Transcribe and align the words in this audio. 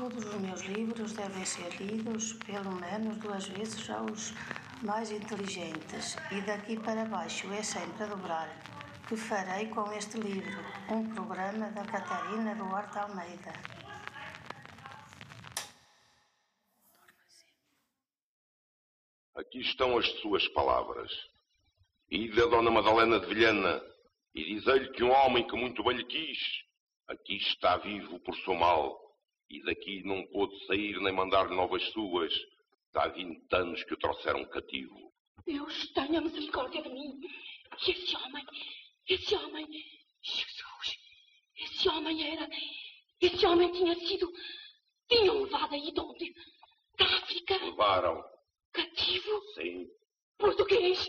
Todos 0.00 0.24
os 0.24 0.40
meus 0.40 0.62
livros 0.62 1.12
devem 1.12 1.44
ser 1.44 1.70
lidos 1.78 2.32
pelo 2.46 2.72
menos 2.76 3.18
duas 3.18 3.46
vezes 3.48 3.90
aos 3.90 4.32
mais 4.82 5.10
inteligentes, 5.10 6.16
e 6.32 6.40
daqui 6.40 6.80
para 6.80 7.04
baixo 7.04 7.52
é 7.52 7.62
sempre 7.62 8.04
a 8.04 8.06
dobrar. 8.06 8.48
Que 9.06 9.14
farei 9.14 9.66
com 9.66 9.92
este 9.92 10.18
livro? 10.18 10.58
Um 10.88 11.06
programa 11.14 11.70
da 11.72 11.84
Catarina 11.84 12.54
Duarte 12.54 12.98
Almeida. 12.98 13.52
Aqui 19.34 19.60
estão 19.60 19.98
as 19.98 20.08
suas 20.22 20.48
palavras. 20.48 21.12
Ide 22.10 22.40
a 22.40 22.46
Dona 22.46 22.70
Madalena 22.70 23.20
de 23.20 23.26
Vilhena 23.26 23.82
e 24.34 24.44
diz-lhe 24.44 24.92
que 24.92 25.04
um 25.04 25.12
homem 25.12 25.46
que 25.46 25.56
muito 25.56 25.84
bem 25.84 25.98
lhe 25.98 26.04
quis, 26.06 26.38
aqui 27.06 27.36
está 27.36 27.76
vivo 27.76 28.18
por 28.20 28.34
seu 28.36 28.54
mal, 28.54 29.09
e 29.50 29.62
daqui 29.64 30.02
não 30.04 30.24
pôde 30.28 30.56
sair 30.66 30.98
nem 31.00 31.12
mandar 31.12 31.50
novas 31.50 31.82
suas. 31.90 32.32
Há 32.94 33.08
vinte 33.08 33.42
anos 33.52 33.82
que 33.84 33.94
o 33.94 33.98
trouxeram 33.98 34.44
cativo. 34.46 35.12
Deus 35.44 35.88
tenha 35.92 36.20
misericórdia 36.20 36.82
de 36.82 36.88
mim. 36.88 37.20
E 37.86 37.90
esse 37.90 38.16
homem, 38.16 38.44
esse 39.08 39.34
homem, 39.34 39.66
Jesus, 40.22 40.98
esse 41.56 41.88
homem 41.88 42.32
era, 42.32 42.48
esse 43.20 43.46
homem 43.46 43.70
tinha 43.72 43.94
sido, 43.94 44.32
tinham 45.08 45.42
levado 45.42 45.74
aí 45.74 45.92
de 45.92 46.00
onde? 46.00 46.34
Da 46.98 47.04
África? 47.04 47.56
Levaram. 47.64 48.24
Cativo? 48.72 49.42
Sim. 49.54 49.88
Português? 50.38 51.08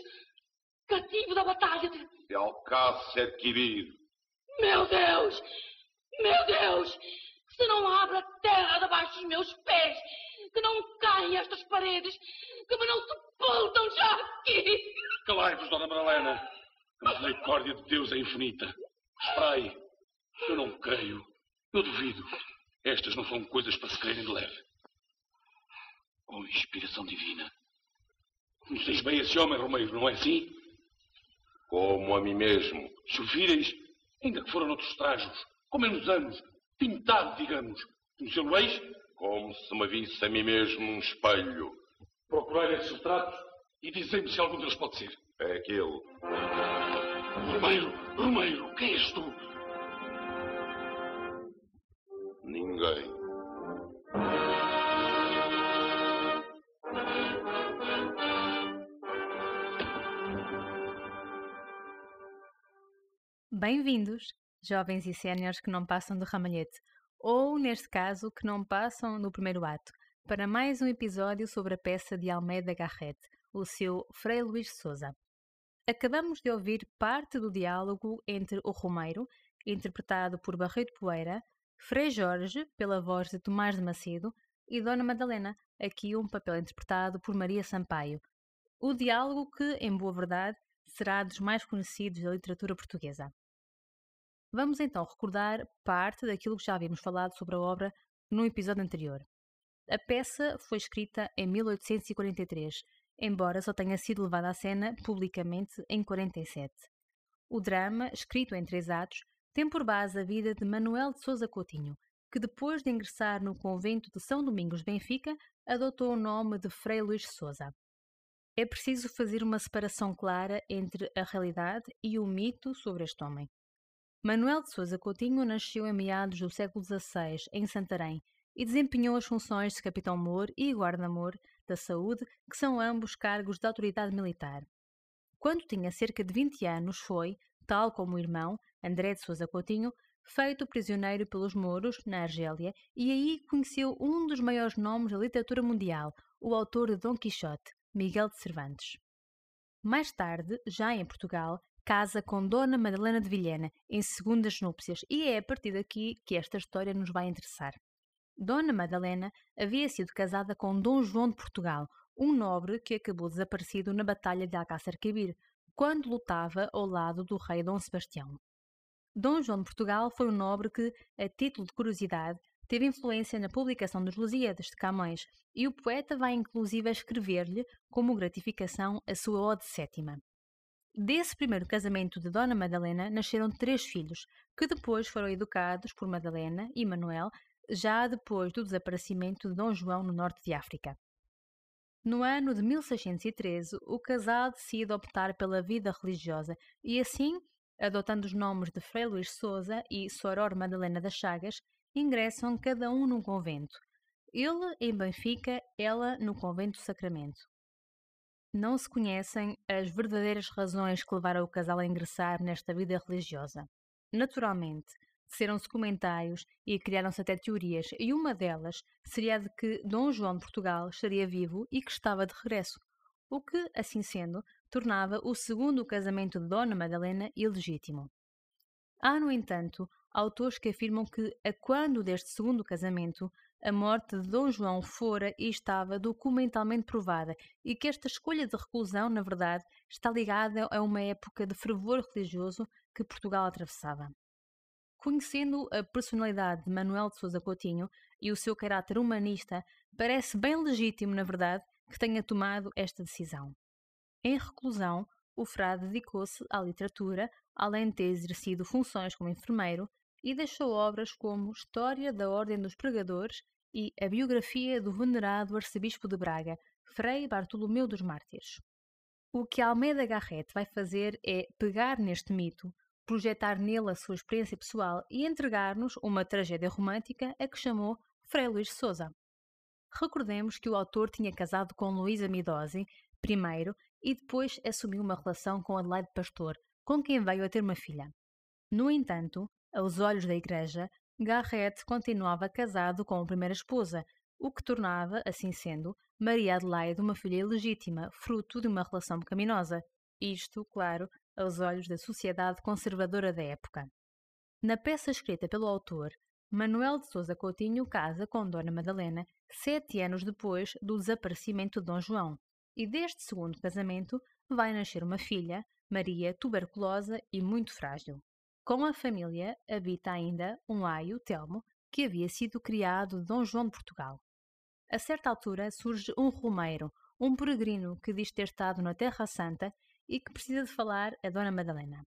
Cativo 0.86 1.34
da 1.34 1.44
batalha 1.44 1.90
de... 1.90 2.26
De 2.28 2.34
Alcácer 2.34 3.36
Quibir. 3.38 3.92
Meu 4.60 4.86
Deus! 4.86 5.42
Meu 6.20 6.46
Deus! 6.46 6.98
Se 7.56 7.66
não 7.66 7.86
abra 7.86 8.18
a 8.18 8.40
terra 8.40 8.78
debaixo 8.78 9.14
dos 9.14 9.28
meus 9.28 9.52
pés, 9.64 9.98
que 10.52 10.60
não 10.60 10.98
caem 10.98 11.36
estas 11.36 11.62
paredes, 11.64 12.18
que 12.68 12.76
me 12.76 12.86
não 12.86 13.00
sepultam 13.06 13.90
já 13.96 14.14
aqui! 14.14 14.94
Calai-vos, 15.26 15.68
Dona 15.68 15.86
Madalena. 15.86 16.50
A 17.04 17.14
misericórdia 17.14 17.74
de 17.74 17.82
Deus 17.84 18.12
é 18.12 18.18
infinita. 18.18 18.74
Esperai. 19.20 19.76
Eu 20.48 20.56
não 20.56 20.78
creio. 20.78 21.24
Eu 21.72 21.82
duvido. 21.82 22.24
Estas 22.84 23.14
não 23.14 23.24
são 23.24 23.44
coisas 23.44 23.76
para 23.76 23.88
se 23.88 23.98
crerem 23.98 24.24
de 24.24 24.30
leve. 24.30 24.64
Oh, 26.28 26.44
inspiração 26.44 27.04
divina. 27.04 27.52
Conheceis 28.66 29.00
bem 29.02 29.18
esse 29.18 29.38
homem, 29.38 29.58
Romeiro, 29.58 29.92
não 29.92 30.08
é 30.08 30.12
assim? 30.12 30.50
Como 31.68 32.14
a 32.14 32.20
mim 32.20 32.34
mesmo. 32.34 32.90
Se 33.08 33.20
o 33.20 33.26
vireis, 33.26 33.72
ainda 34.22 34.42
que 34.42 34.50
foram 34.50 34.68
noutros 34.68 34.94
trajos, 34.96 35.46
com 35.68 35.78
menos 35.78 36.08
anos, 36.08 36.42
pintado, 36.82 37.36
digamos, 37.36 37.80
conhecê-lo 38.18 38.56
eis? 38.56 38.82
Como 39.14 39.54
se 39.54 39.74
me 39.78 39.86
visse 39.86 40.24
a 40.24 40.28
mim 40.28 40.42
mesmo 40.42 40.80
num 40.80 40.98
espelho. 40.98 41.70
Procurai 42.28 42.74
esses 42.74 42.90
retratos 42.90 43.38
e 43.80 43.92
dizei-me 43.92 44.28
se 44.28 44.40
algum 44.40 44.58
deles 44.58 44.74
pode 44.74 44.96
ser. 44.96 45.16
É 45.38 45.58
aquele. 45.58 46.02
Romeiro, 47.52 47.92
Romeiro, 48.16 48.74
quem 48.74 48.94
és 48.94 49.12
tu? 49.12 49.22
Ninguém. 52.44 53.22
Bem-vindos, 63.52 64.34
jovens 64.62 65.06
e 65.06 65.12
séniores 65.12 65.60
que 65.60 65.70
não 65.70 65.84
passam 65.84 66.18
do 66.18 66.24
ramalhete, 66.24 66.80
ou, 67.18 67.58
neste 67.58 67.88
caso, 67.88 68.30
que 68.30 68.46
não 68.46 68.64
passam 68.64 69.18
no 69.18 69.30
primeiro 69.30 69.64
ato, 69.64 69.92
para 70.26 70.46
mais 70.46 70.80
um 70.80 70.86
episódio 70.86 71.46
sobre 71.48 71.74
a 71.74 71.78
peça 71.78 72.16
de 72.16 72.30
Almeida 72.30 72.74
Garrett, 72.74 73.18
o 73.52 73.64
seu 73.64 74.06
Frei 74.12 74.42
Luís 74.42 74.76
Souza. 74.76 75.14
Acabamos 75.88 76.40
de 76.40 76.50
ouvir 76.50 76.88
parte 76.98 77.40
do 77.40 77.50
diálogo 77.50 78.22
entre 78.26 78.60
o 78.62 78.70
Romeiro, 78.70 79.26
interpretado 79.66 80.38
por 80.38 80.56
Barreiro 80.56 80.92
Poeira, 80.98 81.42
Frei 81.76 82.10
Jorge, 82.10 82.64
pela 82.76 83.00
voz 83.00 83.28
de 83.28 83.40
Tomás 83.40 83.74
de 83.74 83.82
Macedo, 83.82 84.32
e 84.68 84.80
Dona 84.80 85.02
Madalena, 85.02 85.56
aqui 85.80 86.14
um 86.16 86.26
papel 86.26 86.56
interpretado 86.56 87.20
por 87.20 87.34
Maria 87.34 87.64
Sampaio. 87.64 88.20
O 88.78 88.94
diálogo 88.94 89.50
que, 89.50 89.74
em 89.80 89.96
boa 89.96 90.12
verdade, 90.12 90.56
será 90.86 91.24
dos 91.24 91.40
mais 91.40 91.64
conhecidos 91.64 92.22
da 92.22 92.30
literatura 92.30 92.76
portuguesa. 92.76 93.32
Vamos 94.54 94.80
então 94.80 95.02
recordar 95.04 95.66
parte 95.82 96.26
daquilo 96.26 96.58
que 96.58 96.64
já 96.64 96.74
havíamos 96.74 97.00
falado 97.00 97.34
sobre 97.38 97.54
a 97.54 97.58
obra 97.58 97.90
no 98.30 98.44
episódio 98.44 98.82
anterior. 98.82 99.26
A 99.90 99.98
peça 99.98 100.58
foi 100.68 100.76
escrita 100.76 101.30
em 101.38 101.46
1843, 101.46 102.82
embora 103.18 103.62
só 103.62 103.72
tenha 103.72 103.96
sido 103.96 104.22
levada 104.22 104.50
à 104.50 104.52
cena 104.52 104.94
publicamente 105.04 105.82
em 105.88 106.04
47. 106.04 106.70
O 107.48 107.62
drama, 107.62 108.10
escrito 108.12 108.54
em 108.54 108.62
três 108.62 108.90
atos, 108.90 109.24
tem 109.54 109.70
por 109.70 109.84
base 109.84 110.20
a 110.20 110.24
vida 110.24 110.54
de 110.54 110.66
Manuel 110.66 111.14
de 111.14 111.22
Sousa 111.22 111.48
Coutinho, 111.48 111.96
que 112.30 112.38
depois 112.38 112.82
de 112.82 112.90
ingressar 112.90 113.42
no 113.42 113.54
convento 113.54 114.10
de 114.14 114.20
São 114.20 114.44
Domingos 114.44 114.80
de 114.80 114.84
Benfica, 114.84 115.34
adotou 115.66 116.12
o 116.12 116.16
nome 116.16 116.58
de 116.58 116.68
Frei 116.68 117.00
Luís 117.00 117.26
Sousa. 117.26 117.74
É 118.54 118.66
preciso 118.66 119.08
fazer 119.08 119.42
uma 119.42 119.58
separação 119.58 120.14
clara 120.14 120.62
entre 120.68 121.10
a 121.16 121.22
realidade 121.22 121.86
e 122.02 122.18
o 122.18 122.26
mito 122.26 122.74
sobre 122.74 123.04
este 123.04 123.24
homem. 123.24 123.48
Manuel 124.24 124.62
de 124.62 124.70
Sousa 124.70 124.96
Coutinho 124.96 125.44
nasceu 125.44 125.84
em 125.84 125.92
meados 125.92 126.38
do 126.38 126.48
século 126.48 126.84
XVI, 126.84 127.38
em 127.52 127.66
Santarém, 127.66 128.22
e 128.54 128.64
desempenhou 128.64 129.16
as 129.16 129.24
funções 129.24 129.74
de 129.74 129.82
capitão-mor 129.82 130.46
e 130.56 130.72
guarda-mor 130.72 131.36
da 131.66 131.74
saúde, 131.74 132.24
que 132.48 132.56
são 132.56 132.78
ambos 132.78 133.16
cargos 133.16 133.58
de 133.58 133.66
autoridade 133.66 134.14
militar. 134.14 134.62
Quando 135.40 135.66
tinha 135.66 135.90
cerca 135.90 136.22
de 136.22 136.32
20 136.32 136.64
anos, 136.64 136.98
foi, 136.98 137.36
tal 137.66 137.90
como 137.90 138.14
o 138.14 138.18
irmão, 138.18 138.56
André 138.80 139.12
de 139.14 139.22
Sousa 139.22 139.48
Coutinho, 139.48 139.92
feito 140.24 140.68
prisioneiro 140.68 141.26
pelos 141.26 141.52
mouros 141.52 141.96
na 142.06 142.22
Argélia 142.22 142.72
e 142.94 143.10
aí 143.10 143.40
conheceu 143.50 143.96
um 144.00 144.28
dos 144.28 144.38
maiores 144.38 144.76
nomes 144.76 145.10
da 145.10 145.18
literatura 145.18 145.62
mundial, 145.62 146.14
o 146.40 146.54
autor 146.54 146.90
de 146.90 146.96
Dom 146.96 147.16
Quixote, 147.16 147.72
Miguel 147.92 148.28
de 148.28 148.38
Cervantes. 148.38 148.96
Mais 149.82 150.12
tarde, 150.12 150.60
já 150.64 150.94
em 150.94 151.04
Portugal, 151.04 151.60
casa 151.84 152.22
com 152.22 152.46
Dona 152.46 152.78
Madalena 152.78 153.20
de 153.20 153.28
Vilhena, 153.28 153.70
em 153.90 154.02
segundas 154.02 154.60
núpcias, 154.60 155.00
e 155.10 155.24
é 155.24 155.38
a 155.38 155.42
partir 155.42 155.72
daqui 155.72 156.20
que 156.24 156.36
esta 156.36 156.56
história 156.56 156.94
nos 156.94 157.10
vai 157.10 157.26
interessar. 157.26 157.74
Dona 158.36 158.72
Madalena 158.72 159.32
havia 159.58 159.88
sido 159.88 160.12
casada 160.14 160.54
com 160.54 160.80
Dom 160.80 161.02
João 161.02 161.28
de 161.28 161.36
Portugal, 161.36 161.88
um 162.16 162.32
nobre 162.32 162.80
que 162.80 162.94
acabou 162.94 163.28
desaparecido 163.28 163.92
na 163.92 164.04
Batalha 164.04 164.46
de 164.46 164.56
Alcácer 164.56 164.98
Quibir, 164.98 165.36
quando 165.74 166.08
lutava 166.08 166.68
ao 166.72 166.86
lado 166.86 167.24
do 167.24 167.36
rei 167.36 167.62
Dom 167.62 167.78
Sebastião. 167.78 168.38
Dom 169.14 169.42
João 169.42 169.58
de 169.58 169.64
Portugal 169.64 170.10
foi 170.10 170.28
um 170.28 170.32
nobre 170.32 170.70
que, 170.70 170.92
a 171.18 171.28
título 171.28 171.66
de 171.66 171.72
curiosidade, 171.72 172.38
teve 172.68 172.86
influência 172.86 173.38
na 173.38 173.48
publicação 173.48 174.02
dos 174.04 174.16
Lusíadas 174.16 174.66
de 174.66 174.76
Camões, 174.76 175.26
e 175.54 175.66
o 175.66 175.72
poeta 175.72 176.16
vai 176.16 176.32
inclusive 176.32 176.88
escrever-lhe, 176.90 177.66
como 177.90 178.14
gratificação, 178.14 179.02
a 179.06 179.14
sua 179.14 179.40
Ode 179.40 179.66
Sétima. 179.66 180.18
Desse 180.94 181.34
primeiro 181.34 181.66
casamento 181.66 182.20
de 182.20 182.28
Dona 182.28 182.54
Madalena 182.54 183.08
nasceram 183.08 183.50
três 183.50 183.82
filhos, 183.82 184.26
que 184.54 184.66
depois 184.66 185.08
foram 185.08 185.26
educados 185.26 185.90
por 185.94 186.06
Madalena 186.06 186.70
e 186.76 186.84
Manuel, 186.84 187.30
já 187.70 188.06
depois 188.06 188.52
do 188.52 188.62
desaparecimento 188.62 189.48
de 189.48 189.54
Dom 189.54 189.72
João 189.72 190.02
no 190.02 190.12
norte 190.12 190.44
de 190.44 190.52
África. 190.52 190.94
No 192.04 192.22
ano 192.22 192.52
de 192.52 192.60
1613, 192.60 193.78
o 193.86 193.98
casal 193.98 194.50
decide 194.50 194.92
optar 194.92 195.34
pela 195.34 195.62
vida 195.62 195.94
religiosa 196.02 196.54
e 196.84 197.00
assim, 197.00 197.40
adotando 197.80 198.26
os 198.26 198.34
nomes 198.34 198.70
de 198.70 198.80
Frei 198.80 199.06
Luís 199.06 199.30
Souza 199.30 199.82
e 199.90 200.10
Soror 200.10 200.54
Madalena 200.54 201.00
das 201.00 201.14
Chagas, 201.14 201.62
ingressam 201.94 202.58
cada 202.58 202.90
um 202.90 203.06
num 203.06 203.22
convento. 203.22 203.78
Ele 204.30 204.76
em 204.78 204.94
Benfica, 204.94 205.62
ela 205.78 206.18
no 206.18 206.34
convento 206.34 206.78
do 206.78 206.82
Sacramento. 206.82 207.51
Não 208.52 208.76
se 208.76 208.88
conhecem 208.88 209.56
as 209.66 209.90
verdadeiras 209.90 210.48
razões 210.50 211.02
que 211.02 211.14
levaram 211.14 211.42
o 211.42 211.48
casal 211.48 211.78
a 211.78 211.86
ingressar 211.86 212.42
nesta 212.42 212.74
vida 212.74 213.00
religiosa. 213.06 213.68
Naturalmente, 214.12 214.94
Teceram-se 215.32 215.66
comentários 215.66 216.46
e 216.66 216.78
criaram-se 216.78 217.22
até 217.22 217.34
teorias, 217.38 217.88
e 217.98 218.12
uma 218.12 218.34
delas 218.34 218.84
seria 219.02 219.36
a 219.36 219.38
de 219.38 219.48
que 219.56 219.80
Dom 219.82 220.12
João 220.12 220.34
de 220.34 220.40
Portugal 220.40 220.90
estaria 220.90 221.26
vivo 221.26 221.66
e 221.72 221.80
que 221.80 221.90
estava 221.90 222.26
de 222.26 222.34
regresso, 222.34 222.78
o 223.30 223.40
que, 223.40 223.70
assim 223.74 224.02
sendo, 224.02 224.44
tornava 224.70 225.18
o 225.24 225.34
segundo 225.34 225.86
casamento 225.86 226.38
de 226.38 226.46
Dona 226.46 226.74
Madalena 226.74 227.32
ilegítimo. 227.34 228.10
Há, 229.00 229.18
no 229.18 229.32
entanto, 229.32 229.88
autores 230.10 230.58
que 230.58 230.68
afirmam 230.68 231.06
que, 231.06 231.34
a 231.42 231.52
quando 231.54 232.04
deste 232.04 232.28
segundo 232.28 232.62
casamento, 232.62 233.32
a 233.62 233.70
morte 233.72 234.18
de 234.18 234.28
Dom 234.28 234.50
João 234.50 234.82
fora 234.82 235.34
e 235.38 235.48
estava 235.48 235.98
documentalmente 235.98 236.84
provada 236.84 237.34
e 237.64 237.76
que 237.76 237.88
esta 237.88 238.08
escolha 238.08 238.46
de 238.46 238.56
reclusão, 238.56 239.08
na 239.08 239.22
verdade, 239.22 239.64
está 239.88 240.10
ligada 240.10 240.68
a 240.70 240.82
uma 240.82 241.00
época 241.00 241.46
de 241.46 241.54
fervor 241.54 242.04
religioso 242.14 242.68
que 242.94 243.04
Portugal 243.04 243.46
atravessava. 243.46 244.10
Conhecendo 244.96 245.68
a 245.72 245.82
personalidade 245.82 246.64
de 246.64 246.70
Manuel 246.70 247.08
de 247.08 247.18
Sousa 247.18 247.40
Coutinho, 247.40 247.88
e 248.22 248.30
o 248.30 248.36
seu 248.36 248.54
caráter 248.54 248.96
humanista, 248.96 249.64
parece 249.98 250.38
bem 250.38 250.56
legítimo, 250.56 251.12
na 251.12 251.24
verdade, 251.24 251.64
que 251.90 251.98
tenha 251.98 252.22
tomado 252.22 252.70
esta 252.76 253.02
decisão. 253.02 253.52
Em 254.22 254.38
reclusão, 254.38 255.04
o 255.34 255.44
frade 255.44 255.88
dedicou-se 255.88 256.44
à 256.48 256.60
literatura, 256.60 257.28
além 257.56 257.88
de 257.88 257.96
ter 257.96 258.04
exercido 258.04 258.64
funções 258.64 259.16
como 259.16 259.28
enfermeiro, 259.28 259.90
e 260.22 260.34
deixou 260.34 260.70
obras 260.70 261.12
como 261.12 261.50
História 261.50 262.12
da 262.12 262.30
Ordem 262.30 262.60
dos 262.60 262.74
Pregadores 262.76 263.42
e 263.74 263.92
a 264.00 264.08
biografia 264.08 264.80
do 264.80 264.92
venerado 264.92 265.56
arcebispo 265.56 266.06
de 266.06 266.16
Braga, 266.16 266.56
Frei 266.94 267.26
Bartolomeu 267.26 267.86
dos 267.88 268.02
Mártires. 268.02 268.60
O 269.32 269.46
que 269.46 269.62
Almeida 269.62 270.04
Garrett 270.04 270.52
vai 270.52 270.66
fazer 270.66 271.18
é 271.26 271.46
pegar 271.58 271.98
neste 271.98 272.32
mito, 272.32 272.72
projetar 273.06 273.58
nele 273.58 273.90
a 273.90 273.94
sua 273.94 274.14
experiência 274.14 274.56
pessoal 274.56 275.02
e 275.10 275.26
entregar-nos 275.26 275.94
uma 276.02 276.24
tragédia 276.24 276.68
romântica 276.68 277.34
a 277.38 277.48
que 277.48 277.58
chamou 277.58 277.96
Frei 278.28 278.46
Luís 278.46 278.70
Souza. 278.72 279.10
Recordemos 280.00 280.58
que 280.58 280.68
o 280.68 280.76
autor 280.76 281.10
tinha 281.10 281.32
casado 281.32 281.74
com 281.74 281.90
Luísa 281.90 282.28
Midose, 282.28 282.86
primeiro, 283.20 283.74
e 284.02 284.14
depois 284.14 284.60
assumiu 284.66 285.02
uma 285.02 285.14
relação 285.14 285.62
com 285.62 285.76
Adelaide 285.76 286.08
Pastor, 286.14 286.54
com 286.84 287.02
quem 287.02 287.22
veio 287.22 287.44
a 287.44 287.48
ter 287.48 287.62
uma 287.62 287.74
filha. 287.74 288.10
No 288.70 288.90
entanto, 288.90 289.48
aos 289.72 289.98
olhos 289.98 290.26
da 290.26 290.34
Igreja, 290.34 290.88
Garrett 291.18 291.84
continuava 291.84 292.48
casado 292.48 293.04
com 293.04 293.20
a 293.20 293.26
primeira 293.26 293.52
esposa, 293.52 294.04
o 294.38 294.50
que 294.52 294.62
tornava, 294.62 295.22
assim 295.26 295.52
sendo, 295.52 295.96
Maria 296.18 296.56
Adelaide 296.56 297.00
uma 297.00 297.14
filha 297.14 297.36
ilegítima, 297.36 298.10
fruto 298.12 298.60
de 298.60 298.68
uma 298.68 298.82
relação 298.82 299.20
pecaminosa. 299.20 299.82
Isto, 300.20 300.64
claro, 300.66 301.08
aos 301.36 301.60
olhos 301.60 301.88
da 301.88 301.96
sociedade 301.96 302.60
conservadora 302.62 303.32
da 303.32 303.42
época. 303.42 303.86
Na 304.62 304.76
peça 304.76 305.10
escrita 305.10 305.48
pelo 305.48 305.66
autor, 305.66 306.10
Manuel 306.50 306.98
de 306.98 307.10
Sousa 307.10 307.34
Coutinho 307.34 307.86
casa 307.86 308.26
com 308.26 308.48
Dona 308.48 308.70
Madalena 308.70 309.24
sete 309.50 310.00
anos 310.00 310.22
depois 310.22 310.74
do 310.82 310.98
desaparecimento 310.98 311.80
de 311.80 311.86
Dom 311.86 312.00
João, 312.00 312.38
e 312.76 312.86
deste 312.86 313.22
segundo 313.22 313.60
casamento 313.60 314.20
vai 314.48 314.72
nascer 314.72 315.02
uma 315.02 315.18
filha, 315.18 315.64
Maria, 315.90 316.34
tuberculosa 316.38 317.20
e 317.32 317.40
muito 317.40 317.74
frágil. 317.74 318.22
Com 318.64 318.84
a 318.84 318.92
família 318.92 319.58
habita 319.68 320.12
ainda 320.12 320.56
um 320.68 320.86
aio, 320.86 321.18
Telmo, 321.18 321.64
que 321.90 322.04
havia 322.04 322.28
sido 322.28 322.60
criado 322.60 323.18
de 323.18 323.26
Dom 323.26 323.44
João 323.44 323.64
de 323.64 323.72
Portugal. 323.72 324.22
A 324.88 325.00
certa 325.00 325.28
altura 325.28 325.68
surge 325.72 326.14
um 326.16 326.28
romeiro, 326.28 326.92
um 327.18 327.34
peregrino 327.34 327.98
que 328.00 328.12
diz 328.12 328.30
ter 328.30 328.44
estado 328.44 328.80
na 328.80 328.94
Terra 328.94 329.26
Santa 329.26 329.74
e 330.08 330.20
que 330.20 330.32
precisa 330.32 330.62
de 330.62 330.70
falar 330.70 331.12
a 331.24 331.28
Dona 331.28 331.50
Madalena. 331.50 332.06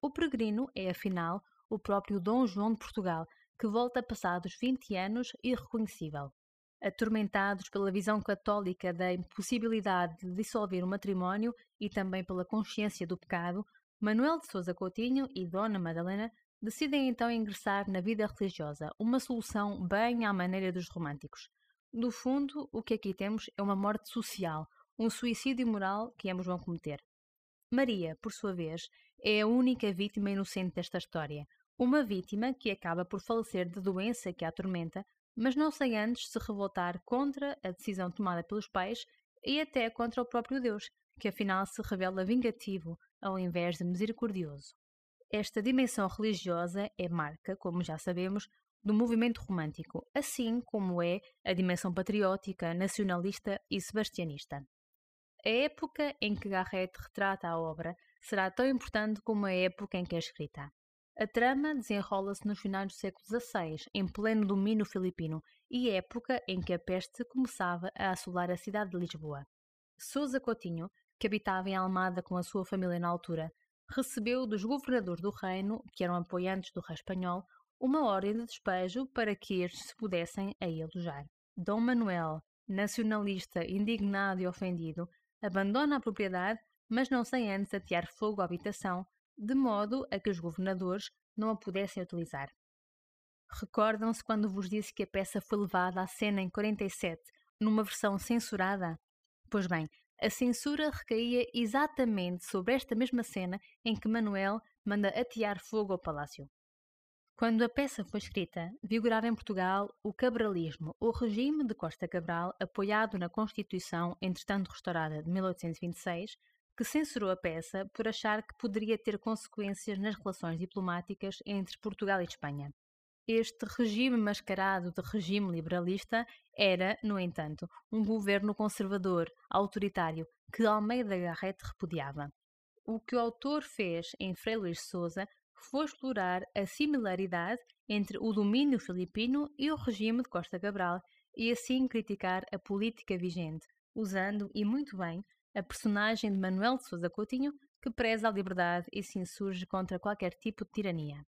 O 0.00 0.10
peregrino 0.10 0.70
é, 0.74 0.88
afinal, 0.88 1.42
o 1.68 1.78
próprio 1.78 2.18
Dom 2.18 2.46
João 2.46 2.72
de 2.72 2.78
Portugal, 2.78 3.26
que 3.58 3.66
volta 3.66 4.02
passados 4.02 4.56
20 4.58 4.96
anos 4.96 5.32
irreconhecível. 5.42 6.32
Atormentados 6.82 7.68
pela 7.68 7.92
visão 7.92 8.22
católica 8.22 8.90
da 8.90 9.12
impossibilidade 9.12 10.16
de 10.16 10.34
dissolver 10.34 10.82
o 10.82 10.88
matrimónio 10.88 11.54
e 11.78 11.90
também 11.90 12.24
pela 12.24 12.44
consciência 12.44 13.06
do 13.06 13.18
pecado, 13.18 13.66
Manuel 14.04 14.38
de 14.38 14.48
Sousa 14.48 14.74
Coutinho 14.74 15.26
e 15.34 15.46
Dona 15.46 15.78
Madalena 15.78 16.30
decidem 16.60 17.08
então 17.08 17.30
ingressar 17.30 17.90
na 17.90 18.02
vida 18.02 18.26
religiosa, 18.38 18.90
uma 18.98 19.18
solução 19.18 19.82
bem 19.88 20.26
à 20.26 20.32
maneira 20.34 20.70
dos 20.70 20.90
românticos. 20.90 21.48
No 21.90 22.10
fundo, 22.10 22.68
o 22.70 22.82
que 22.82 22.92
aqui 22.92 23.14
temos 23.14 23.48
é 23.56 23.62
uma 23.62 23.74
morte 23.74 24.10
social, 24.10 24.68
um 24.98 25.08
suicídio 25.08 25.66
moral 25.66 26.12
que 26.18 26.28
ambos 26.28 26.44
vão 26.44 26.58
cometer. 26.58 27.02
Maria, 27.70 28.14
por 28.20 28.30
sua 28.30 28.52
vez, 28.52 28.90
é 29.22 29.40
a 29.40 29.46
única 29.46 29.90
vítima 29.90 30.30
inocente 30.30 30.74
desta 30.74 30.98
história, 30.98 31.46
uma 31.78 32.04
vítima 32.04 32.52
que 32.52 32.70
acaba 32.70 33.06
por 33.06 33.22
falecer 33.22 33.70
de 33.70 33.80
doença 33.80 34.34
que 34.34 34.44
a 34.44 34.48
atormenta, 34.48 35.02
mas 35.34 35.56
não 35.56 35.70
sem 35.70 35.98
antes 35.98 36.28
se 36.28 36.38
revoltar 36.40 37.00
contra 37.06 37.58
a 37.64 37.70
decisão 37.70 38.10
tomada 38.10 38.44
pelos 38.44 38.68
pais 38.68 39.06
e 39.42 39.58
até 39.62 39.88
contra 39.88 40.20
o 40.20 40.26
próprio 40.26 40.60
Deus, 40.60 40.90
que 41.18 41.28
afinal 41.28 41.64
se 41.64 41.80
revela 41.82 42.22
vingativo 42.22 42.98
ao 43.24 43.38
invés 43.38 43.78
de 43.78 43.84
misericordioso. 43.84 44.74
Esta 45.32 45.62
dimensão 45.62 46.06
religiosa 46.06 46.88
é 46.98 47.08
marca, 47.08 47.56
como 47.56 47.82
já 47.82 47.98
sabemos, 47.98 48.46
do 48.84 48.92
movimento 48.92 49.40
romântico, 49.40 50.06
assim 50.14 50.60
como 50.60 51.02
é 51.02 51.20
a 51.44 51.54
dimensão 51.54 51.92
patriótica, 51.92 52.74
nacionalista 52.74 53.58
e 53.70 53.80
sebastianista. 53.80 54.62
A 55.44 55.48
época 55.48 56.14
em 56.20 56.34
que 56.34 56.50
Garrett 56.50 56.92
retrata 57.00 57.48
a 57.48 57.58
obra 57.58 57.96
será 58.20 58.50
tão 58.50 58.66
importante 58.66 59.20
como 59.22 59.46
a 59.46 59.52
época 59.52 59.96
em 59.96 60.04
que 60.04 60.14
é 60.14 60.18
escrita. 60.18 60.70
A 61.16 61.26
trama 61.26 61.74
desenrola-se 61.74 62.46
nos 62.46 62.58
finais 62.58 62.88
do 62.88 62.92
século 62.92 63.24
XVI, 63.24 63.76
em 63.94 64.06
pleno 64.06 64.46
domínio 64.46 64.84
filipino, 64.84 65.42
e 65.70 65.88
época 65.90 66.42
em 66.48 66.60
que 66.60 66.72
a 66.72 66.78
peste 66.78 67.24
começava 67.24 67.90
a 67.96 68.10
assolar 68.10 68.50
a 68.50 68.56
cidade 68.56 68.90
de 68.90 68.98
Lisboa. 68.98 69.46
Sousa 69.98 70.40
Coutinho, 70.40 70.90
que 71.18 71.26
habitava 71.26 71.68
em 71.68 71.76
Almada 71.76 72.22
com 72.22 72.36
a 72.36 72.42
sua 72.42 72.64
família 72.64 72.98
na 72.98 73.08
altura, 73.08 73.52
recebeu 73.88 74.46
dos 74.46 74.64
governadores 74.64 75.22
do 75.22 75.30
reino, 75.30 75.82
que 75.92 76.04
eram 76.04 76.16
apoiantes 76.16 76.72
do 76.72 76.80
rei 76.80 76.94
espanhol, 76.94 77.44
uma 77.78 78.04
ordem 78.06 78.32
de 78.32 78.46
despejo 78.46 79.06
para 79.06 79.34
que 79.36 79.62
estes 79.62 79.88
se 79.88 79.96
pudessem 79.96 80.54
aí 80.60 80.82
alojar. 80.82 81.24
Dom 81.56 81.80
Manuel, 81.80 82.42
nacionalista 82.66 83.64
indignado 83.64 84.40
e 84.40 84.46
ofendido, 84.46 85.08
abandona 85.42 85.96
a 85.96 86.00
propriedade, 86.00 86.60
mas 86.88 87.10
não 87.10 87.24
sem 87.24 87.52
antes 87.52 87.74
atear 87.74 88.08
fogo 88.12 88.40
à 88.40 88.44
habitação, 88.44 89.06
de 89.36 89.54
modo 89.54 90.06
a 90.10 90.18
que 90.18 90.30
os 90.30 90.40
governadores 90.40 91.10
não 91.36 91.50
a 91.50 91.56
pudessem 91.56 92.02
utilizar. 92.02 92.48
Recordam-se 93.50 94.22
quando 94.24 94.48
vos 94.48 94.68
disse 94.68 94.92
que 94.92 95.02
a 95.02 95.06
peça 95.06 95.40
foi 95.40 95.58
levada 95.58 96.00
à 96.00 96.06
cena 96.06 96.40
em 96.40 96.50
47, 96.50 97.22
numa 97.60 97.84
versão 97.84 98.18
censurada? 98.18 98.98
Pois 99.50 99.66
bem, 99.66 99.88
a 100.20 100.30
censura 100.30 100.90
recaía 100.90 101.46
exatamente 101.52 102.44
sobre 102.44 102.74
esta 102.74 102.94
mesma 102.94 103.22
cena 103.22 103.60
em 103.84 103.94
que 103.94 104.08
Manuel 104.08 104.60
manda 104.84 105.08
atear 105.08 105.60
fogo 105.60 105.92
ao 105.92 105.98
palácio. 105.98 106.48
Quando 107.36 107.62
a 107.62 107.68
peça 107.68 108.04
foi 108.04 108.18
escrita, 108.18 108.70
vigorava 108.80 109.26
em 109.26 109.34
Portugal 109.34 109.92
o 110.04 110.12
cabralismo, 110.12 110.94
o 111.00 111.10
regime 111.10 111.64
de 111.66 111.74
Costa 111.74 112.06
Cabral, 112.06 112.54
apoiado 112.60 113.18
na 113.18 113.28
Constituição, 113.28 114.16
entretanto 114.22 114.70
restaurada 114.70 115.20
de 115.20 115.28
1826, 115.28 116.36
que 116.76 116.84
censurou 116.84 117.30
a 117.30 117.36
peça 117.36 117.90
por 117.92 118.06
achar 118.06 118.42
que 118.42 118.56
poderia 118.56 118.96
ter 118.96 119.18
consequências 119.18 119.98
nas 119.98 120.14
relações 120.14 120.58
diplomáticas 120.58 121.38
entre 121.44 121.76
Portugal 121.78 122.20
e 122.20 122.24
Espanha. 122.24 122.72
Este 123.26 123.64
regime 123.78 124.18
mascarado 124.18 124.92
de 124.92 125.00
regime 125.00 125.50
liberalista 125.50 126.26
era, 126.54 126.98
no 127.02 127.18
entanto, 127.18 127.66
um 127.90 128.04
governo 128.04 128.54
conservador, 128.54 129.30
autoritário, 129.48 130.26
que 130.52 130.66
Almeida 130.66 131.16
Garrett 131.16 131.64
repudiava. 131.64 132.30
O 132.84 133.00
que 133.00 133.16
o 133.16 133.18
autor 133.18 133.62
fez 133.62 134.08
em 134.20 134.34
Frei 134.34 134.56
Luís 134.56 134.82
Souza 134.82 135.26
foi 135.54 135.86
explorar 135.86 136.42
a 136.54 136.66
similaridade 136.66 137.62
entre 137.88 138.18
o 138.18 138.30
domínio 138.30 138.78
filipino 138.78 139.48
e 139.58 139.72
o 139.72 139.76
regime 139.76 140.22
de 140.22 140.28
Costa 140.28 140.60
Cabral 140.60 141.00
e 141.34 141.50
assim 141.50 141.88
criticar 141.88 142.44
a 142.52 142.58
política 142.58 143.16
vigente, 143.16 143.66
usando, 143.94 144.50
e 144.54 144.66
muito 144.66 144.98
bem, 144.98 145.24
a 145.54 145.62
personagem 145.62 146.30
de 146.30 146.38
Manuel 146.38 146.76
de 146.76 146.86
Sousa 146.86 147.08
Coutinho, 147.08 147.54
que 147.80 147.90
preza 147.90 148.28
a 148.28 148.30
liberdade 148.30 148.86
e 148.92 149.02
se 149.02 149.18
insurge 149.18 149.64
contra 149.64 149.98
qualquer 149.98 150.34
tipo 150.34 150.62
de 150.66 150.72
tirania. 150.72 151.24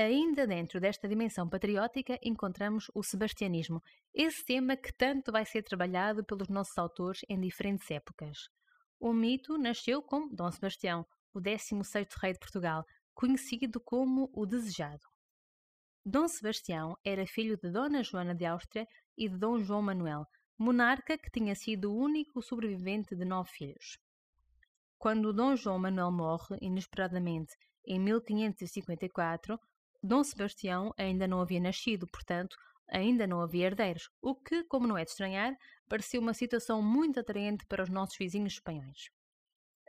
Ainda 0.00 0.46
dentro 0.46 0.80
desta 0.80 1.08
dimensão 1.08 1.48
patriótica 1.48 2.20
encontramos 2.22 2.88
o 2.94 3.02
sebastianismo, 3.02 3.82
esse 4.14 4.44
tema 4.44 4.76
que 4.76 4.92
tanto 4.92 5.32
vai 5.32 5.44
ser 5.44 5.64
trabalhado 5.64 6.24
pelos 6.24 6.48
nossos 6.48 6.78
autores 6.78 7.22
em 7.28 7.40
diferentes 7.40 7.90
épocas. 7.90 8.48
O 9.00 9.12
mito 9.12 9.58
nasceu 9.58 10.00
com 10.00 10.28
Dom 10.28 10.52
Sebastião, 10.52 11.04
o 11.34 11.40
16º 11.40 12.14
rei 12.22 12.32
de 12.32 12.38
Portugal, 12.38 12.84
conhecido 13.12 13.80
como 13.80 14.30
o 14.32 14.46
Desejado. 14.46 15.04
Dom 16.06 16.28
Sebastião 16.28 16.96
era 17.04 17.26
filho 17.26 17.58
de 17.58 17.68
Dona 17.68 18.04
Joana 18.04 18.36
de 18.36 18.44
Áustria 18.46 18.86
e 19.16 19.28
de 19.28 19.36
Dom 19.36 19.58
João 19.58 19.82
Manuel, 19.82 20.24
monarca 20.56 21.18
que 21.18 21.28
tinha 21.28 21.56
sido 21.56 21.92
o 21.92 21.96
único 21.96 22.40
sobrevivente 22.40 23.16
de 23.16 23.24
nove 23.24 23.50
filhos. 23.50 23.98
Quando 24.96 25.32
Dom 25.32 25.56
João 25.56 25.80
Manuel 25.80 26.12
morre, 26.12 26.56
inesperadamente, 26.60 27.52
em 27.84 27.98
1554, 27.98 29.58
Dom 30.02 30.22
Sebastião 30.22 30.94
ainda 30.96 31.26
não 31.26 31.40
havia 31.40 31.60
nascido, 31.60 32.06
portanto, 32.06 32.56
ainda 32.88 33.26
não 33.26 33.40
havia 33.40 33.66
herdeiros, 33.66 34.08
o 34.22 34.34
que, 34.34 34.64
como 34.64 34.86
não 34.86 34.96
é 34.96 35.04
de 35.04 35.10
estranhar, 35.10 35.56
pareceu 35.88 36.20
uma 36.20 36.34
situação 36.34 36.80
muito 36.80 37.20
atraente 37.20 37.66
para 37.66 37.82
os 37.82 37.90
nossos 37.90 38.16
vizinhos 38.16 38.54
espanhóis. 38.54 39.10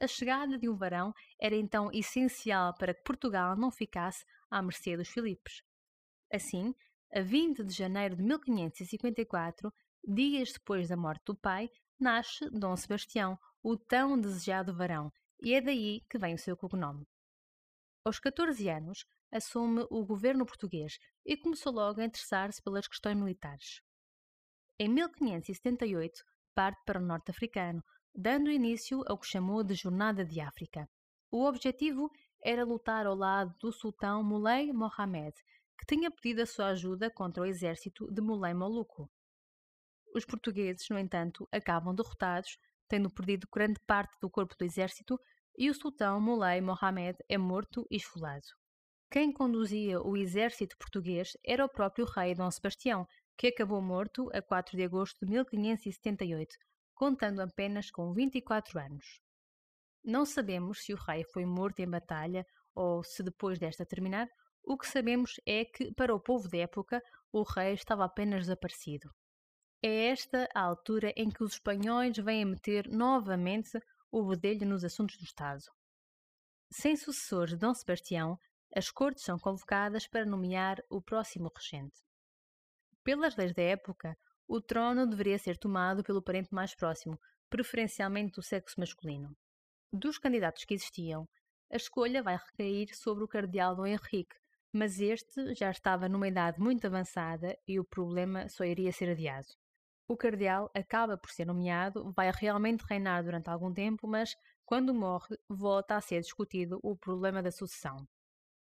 A 0.02 0.08
chegada 0.08 0.58
de 0.58 0.70
um 0.70 0.76
varão 0.76 1.14
era 1.40 1.56
então 1.56 1.92
essencial 1.92 2.74
para 2.74 2.94
que 2.94 3.04
Portugal 3.04 3.56
não 3.56 3.70
ficasse 3.70 4.26
à 4.50 4.62
mercê 4.62 4.96
dos 4.96 5.10
Filipes. 5.10 5.62
Assim, 6.32 6.74
a 7.14 7.22
20 7.22 7.64
de 7.64 7.74
janeiro 7.74 8.16
de 8.16 8.24
1554, 8.24 9.74
dias 10.08 10.54
depois 10.54 10.88
da 10.88 10.96
morte 10.96 11.24
do 11.26 11.36
pai, 11.36 11.70
nasce 12.00 12.50
Dom 12.50 12.76
Sebastião, 12.78 13.38
o 13.62 13.76
tão 13.76 14.20
desejado 14.20 14.76
varão, 14.76 15.12
e 15.42 15.54
é 15.54 15.62
daí 15.62 16.02
que 16.10 16.18
vem 16.18 16.34
o 16.34 16.40
seu 16.40 16.56
cognome. 16.56 17.06
Aos 18.06 18.20
14 18.20 18.70
anos, 18.70 19.06
assume 19.32 19.86
o 19.90 20.06
governo 20.06 20.46
português 20.46 20.98
e 21.26 21.38
começou 21.38 21.74
logo 21.74 22.02
a 22.02 22.06
interessar-se 22.06 22.62
pelas 22.62 22.88
questões 22.88 23.18
militares. 23.18 23.82
Em 24.80 24.88
1578, 24.88 26.24
parte 26.56 26.82
para 26.86 27.00
o 27.00 27.06
norte 27.06 27.32
africano, 27.32 27.84
dando 28.16 28.50
início 28.50 29.04
ao 29.08 29.18
que 29.18 29.28
chamou 29.28 29.64
de 29.64 29.76
Jornada 29.76 30.26
de 30.26 30.40
África. 30.40 30.90
O 31.32 31.46
objetivo 31.46 32.10
era 32.44 32.66
lutar 32.66 33.06
ao 33.06 33.16
lado 33.16 33.54
do 33.60 33.72
sultão 33.72 34.24
Muley 34.24 34.72
Mohammed, 34.74 35.34
que 35.78 35.86
tinha 35.86 36.10
pedido 36.10 36.42
a 36.42 36.46
sua 36.46 36.70
ajuda 36.70 37.12
contra 37.12 37.44
o 37.44 37.46
exército 37.46 38.12
de 38.12 38.22
Muley 38.22 38.54
Maluco. 38.54 39.10
Os 40.16 40.26
portugueses, 40.26 40.88
no 40.90 40.98
entanto, 40.98 41.48
acabam 41.52 41.94
derrotados, 41.94 42.58
tendo 42.88 43.10
perdido 43.10 43.48
grande 43.54 43.80
parte 43.86 44.18
do 44.20 44.30
corpo 44.30 44.56
do 44.58 44.66
exército, 44.66 45.20
e 45.58 45.70
o 45.70 45.74
sultão 45.74 46.20
Muley 46.20 46.62
Mohammed 46.62 47.18
é 47.28 47.38
morto 47.38 47.86
e 47.92 47.98
esfolado. 47.98 48.48
Quem 49.12 49.34
conduzia 49.34 50.00
o 50.00 50.16
exército 50.16 50.78
português 50.78 51.32
era 51.44 51.66
o 51.66 51.70
próprio 51.70 52.06
rei 52.06 52.36
Dom 52.36 52.52
Sebastião, 52.52 53.08
que 53.36 53.48
acabou 53.48 53.82
morto 53.82 54.30
a 54.32 54.40
4 54.40 54.78
de 54.78 54.84
agosto 54.84 55.26
de 55.26 55.32
1578, 55.32 56.56
contando 56.94 57.42
apenas 57.42 57.90
com 57.90 58.14
24 58.14 58.78
anos. 58.80 59.20
Não 60.04 60.26
sabemos 60.26 60.84
se 60.84 60.94
o 60.94 60.98
rei 60.98 61.24
foi 61.34 61.44
morto 61.44 61.80
em 61.80 61.90
batalha 61.90 62.46
ou 62.76 63.04
se 63.04 63.24
depois 63.24 63.58
desta 63.58 63.84
terminar, 63.84 64.28
o 64.64 64.78
que 64.78 64.88
sabemos 64.88 65.40
é 65.44 65.66
que, 65.66 65.92
para 65.96 66.14
o 66.14 66.20
povo 66.20 66.48
da 66.48 66.60
época, 66.60 67.02
o 67.32 67.42
rei 67.42 67.74
estava 67.74 68.06
apenas 68.06 68.42
desaparecido. 68.42 69.10
É 69.82 70.10
esta 70.10 70.48
a 70.54 70.62
altura 70.62 71.12
em 71.16 71.30
que 71.30 71.44
os 71.44 71.54
espanhóis 71.54 72.16
vêm 72.18 72.46
meter 72.46 72.88
novamente 72.88 73.80
o 74.12 74.24
bedelho 74.24 74.68
nos 74.68 74.84
assuntos 74.84 75.18
do 75.18 75.24
Estado. 75.24 75.64
Sem 76.72 76.96
sucessores 76.96 77.54
de 77.54 77.58
Dom 77.58 77.74
Sebastião, 77.74 78.38
as 78.76 78.92
cortes 78.92 79.24
são 79.24 79.38
convocadas 79.38 80.08
para 80.08 80.26
nomear 80.26 80.84
o 80.90 81.02
próximo 81.02 81.52
regente. 81.56 82.00
Pelas 83.04 83.36
leis 83.36 83.54
da 83.54 83.64
época, 83.64 84.18
o 84.48 84.62
trono 84.62 85.08
deveria 85.08 85.40
ser 85.40 85.58
tomado 85.58 86.04
pelo 86.04 86.22
parente 86.22 86.54
mais 86.54 86.76
próximo, 86.76 87.20
preferencialmente 87.50 88.34
do 88.34 88.44
sexo 88.44 88.80
masculino. 88.80 89.36
Dos 89.92 90.18
candidatos 90.18 90.66
que 90.66 90.74
existiam, 90.74 91.28
a 91.72 91.76
escolha 91.76 92.22
vai 92.22 92.36
recair 92.36 92.96
sobre 92.96 93.24
o 93.24 93.28
cardeal 93.28 93.76
Dom 93.76 93.88
Henrique, 93.88 94.36
mas 94.72 95.00
este 95.00 95.54
já 95.56 95.72
estava 95.72 96.08
numa 96.08 96.28
idade 96.28 96.60
muito 96.60 96.86
avançada 96.86 97.58
e 97.68 97.80
o 97.80 97.86
problema 97.86 98.48
só 98.50 98.64
iria 98.64 98.92
ser 98.92 99.10
adiado. 99.10 99.48
O 100.08 100.18
cardeal 100.18 100.70
acaba 100.76 101.18
por 101.18 101.30
ser 101.30 101.46
nomeado, 101.46 102.12
vai 102.16 102.32
realmente 102.32 102.82
reinar 102.82 103.24
durante 103.24 103.50
algum 103.50 103.72
tempo, 103.74 104.08
mas 104.08 104.36
quando 104.66 104.94
morre, 104.94 105.38
volta 105.48 105.96
a 105.96 106.02
ser 106.02 106.22
discutido 106.22 106.80
o 106.84 106.96
problema 106.96 107.42
da 107.42 107.52
sucessão. 107.52 107.98